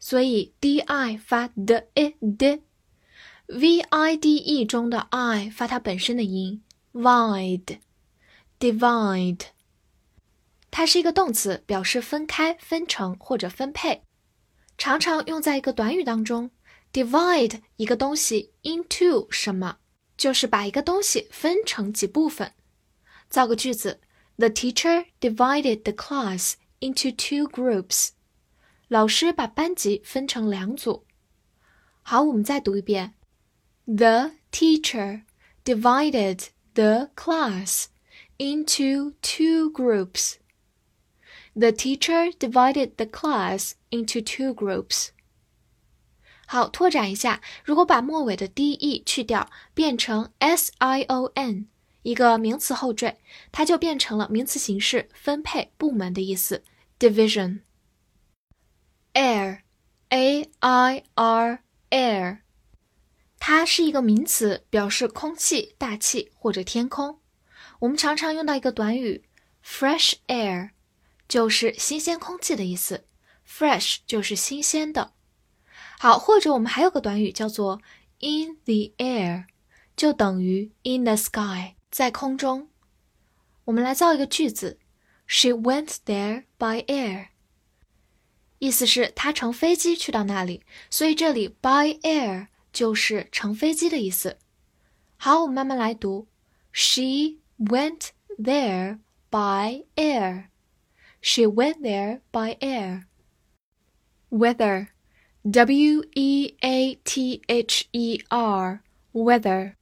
[0.00, 6.62] 所以 d i 发的 i d，v i d e 中的 i 发它本身的音
[6.94, 7.68] wide，divide。
[10.70, 14.04] 它是一个动词，表示分开、分成或者分配。
[14.78, 16.50] 常常用在一个短语当中
[16.94, 19.76] ，divide 一个东西 into 什么，
[20.16, 22.54] 就是把一个东西分成几部分。
[23.28, 24.00] 造个句子
[24.37, 28.09] ：The teacher divided the class into two groups。
[28.87, 31.05] 老师把班级分成两组。
[32.01, 33.13] 好，我们再读一遍：
[33.85, 35.23] The teacher
[35.63, 37.85] divided the class
[38.37, 45.09] into two groups。The teacher divided the class into two groups.
[46.47, 51.67] 好，拓展一下，如果把末尾的 d e 去掉，变成 s i o n，
[52.06, 53.16] 一个名词后缀，
[53.50, 56.62] 它就变成了名词形式，分配、部门的意思。
[57.00, 57.62] Division.
[59.12, 59.62] Air,
[60.10, 62.38] a i r, air，
[63.40, 67.18] 它是一个名词，表示空气、大气或者天空。
[67.80, 69.24] 我们常常用到一个短语
[69.64, 70.70] ，fresh air。
[71.26, 73.04] 就是新鲜空气的意思
[73.44, 75.14] ，fresh 就是新鲜的。
[75.98, 77.80] 好，或者我们还有个短语叫做
[78.20, 79.46] in the air，
[79.96, 82.69] 就等于 in the sky，在空中。
[83.65, 84.79] 我们来造一个句子：
[85.27, 87.27] She went there by air，
[88.59, 94.37] 意思是她乘飞机去到那里，所以这里 by air 就是乘飞机的意思。
[95.17, 96.27] 好，我们慢慢来读：
[96.71, 98.99] She went there
[99.29, 103.03] by air。She went there by air.
[104.29, 104.87] Weather,
[105.43, 108.81] W E A T H E R,
[109.13, 109.74] weather.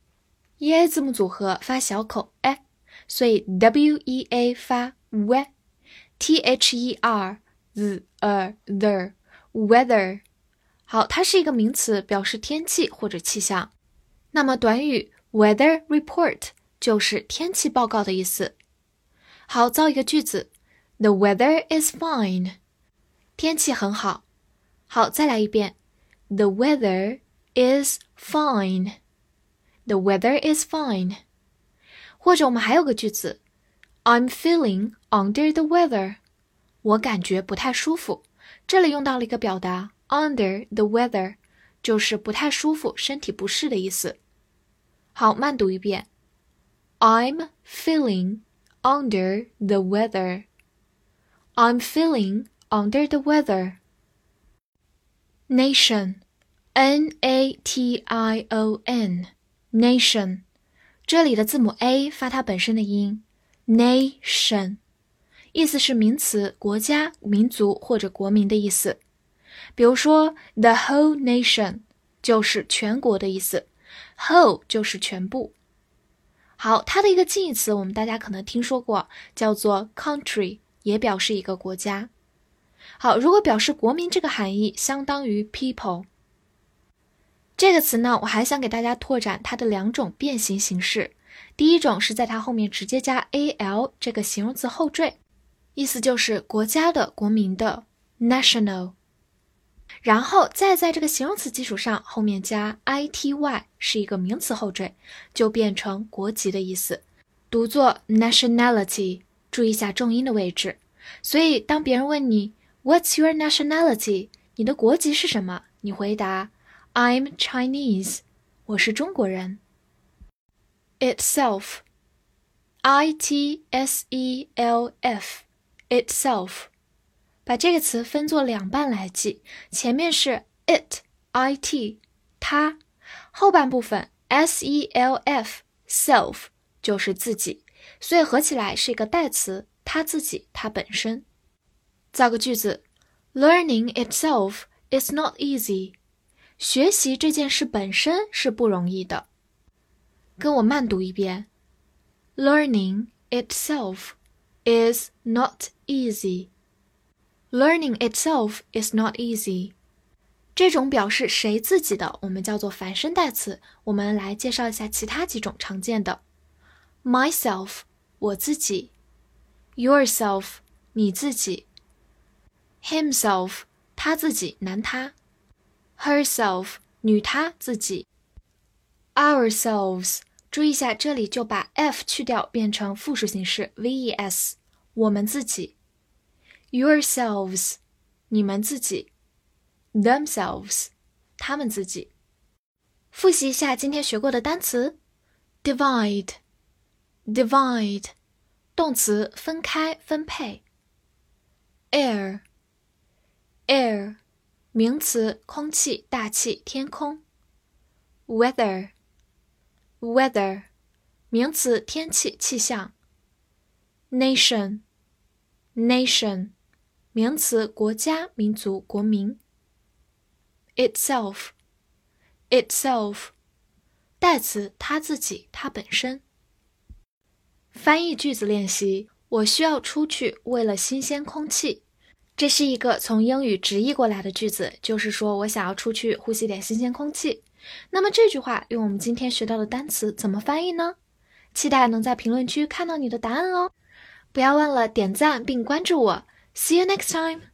[0.64, 2.56] E A 字母组合发小口 e，
[3.06, 7.42] 所以 W E A 发 we，T H E R
[7.74, 9.12] z er the
[9.52, 10.22] weather。
[10.86, 13.72] 好，它是一个名词，表示天气或者气象。
[14.30, 16.40] 那么短语 weather report
[16.80, 18.56] 就是天气报告的意思。
[19.46, 20.50] 好，造一个句子。
[20.96, 22.52] The weather is fine.
[23.36, 24.24] 天气很好。
[24.86, 25.76] 好，再来一遍。
[26.28, 27.20] The weather
[27.52, 29.03] is fine.
[29.85, 31.17] The weather is fine.
[32.17, 33.41] 或者我们还有个句子，
[34.03, 36.17] I'm feeling under the weather.
[36.81, 38.23] 我感觉不太舒服。
[38.67, 41.35] 这里用到了一个表达 under the weather，
[41.81, 44.17] 就是不太舒服、身体不适的意思。
[45.13, 46.07] 好，慢读一遍。
[46.99, 48.41] I'm feeling
[48.81, 50.45] under the weather.
[51.55, 53.77] I'm feeling under the weather.
[55.47, 56.15] Nation,
[56.73, 59.27] N A T I O N,
[59.74, 60.42] nation，
[61.04, 63.22] 这里的字母 a 发它本身的音
[63.66, 64.76] ，nation，
[65.52, 69.00] 意思是名词，国家、民族或者国民的意思。
[69.74, 71.80] 比如说，the whole nation
[72.22, 73.66] 就是全国的意思
[74.18, 75.52] ，whole 就是全部。
[76.56, 80.60] 好，它的一个近义词，我们大家可能听说过，叫做 country。
[80.84, 82.10] 也表示一个国家。
[82.98, 86.04] 好，如果表示国民这个含义，相当于 people
[87.56, 91.12] 这个词呢，我还想给大家拓展它的两种变形形式。
[91.56, 95.18] 第一种是在它后面直接加 al 这个形容词后缀，
[95.74, 97.84] 意思就是国家的、国民的
[98.20, 98.92] national，
[100.02, 104.94] 然后再在这个形容词基础上后面加 ity 是一个名词后缀，
[105.32, 107.02] 就变成国籍的意思，
[107.50, 109.22] 读作 nationality。
[109.50, 110.78] 注意一下重音的位置，
[111.22, 112.52] 所以当别人问你
[112.82, 115.62] "What's your nationality？" 你的国籍是什么？
[115.82, 116.50] 你回答
[116.94, 118.20] "I'm Chinese，
[118.66, 119.58] 我是中国人。
[121.00, 126.66] Itself，I T S E L F，itself，
[127.42, 129.42] 把这个词分作两半来记，
[129.72, 132.00] 前面是 it，I T，
[132.38, 132.78] 它，
[133.32, 136.44] 后半部分 S E L F，self
[136.80, 137.64] 就是自己。
[137.98, 141.24] 所以合起来是一个代词，它自己，它本身。
[142.12, 142.84] 造个句子
[143.34, 145.94] ：Learning itself is not easy。
[146.58, 149.26] 学习这件事本身是不容易的。
[150.38, 151.46] 跟我慢读一遍
[152.36, 154.10] ：Learning itself
[154.64, 156.48] is not easy.
[157.50, 159.72] Learning itself is not easy.
[160.54, 163.60] 这种表示谁自己的，我们叫做反身代词。
[163.84, 166.22] 我们来介绍一下其他几种常见的
[167.04, 167.80] ：myself，
[168.18, 168.90] 我自己
[169.76, 170.56] ；yourself，
[170.92, 171.66] 你自己
[172.84, 173.62] ；himself，
[173.96, 175.14] 他自己，男他
[175.97, 178.05] ；herself，女他自己；
[179.15, 180.21] ourselves。
[180.51, 184.53] 注意一下，这里就把 f 去掉，变成复数形式 ves。
[184.95, 185.75] 我们自己；
[186.71, 187.75] yourselves，
[188.29, 189.11] 你们自己。
[189.93, 190.87] themselves，
[191.37, 192.11] 他们自己。
[193.11, 194.99] 复习一下今天学过的单词：
[195.63, 198.05] divide，divide，
[198.75, 200.61] 动词分开、分配；
[201.91, 202.39] air，air，
[204.76, 207.22] 名词空气、大气、天空。
[208.26, 210.64] ；weather，weather，
[211.28, 212.92] 名词天气、气象。
[214.10, 216.50] ；nation，nation，
[217.12, 219.38] 名词国家、民族、国民。
[220.74, 221.50] itself
[222.50, 223.28] itself
[224.18, 226.20] 代词它自己它本身。
[227.70, 231.83] 翻译句子练习：我需要出去，为了新鲜空气。
[232.36, 237.42] 这是一个从英语直译过来的句子，就是说我想要出去呼吸点新鲜空气。
[237.90, 240.96] 那么这句话用我们今天学到的单词怎么翻译呢？
[241.54, 243.70] 期待能在评论区看到你的答案哦！
[244.32, 246.26] 不要忘了点赞并关注我。
[246.54, 247.53] See you next time.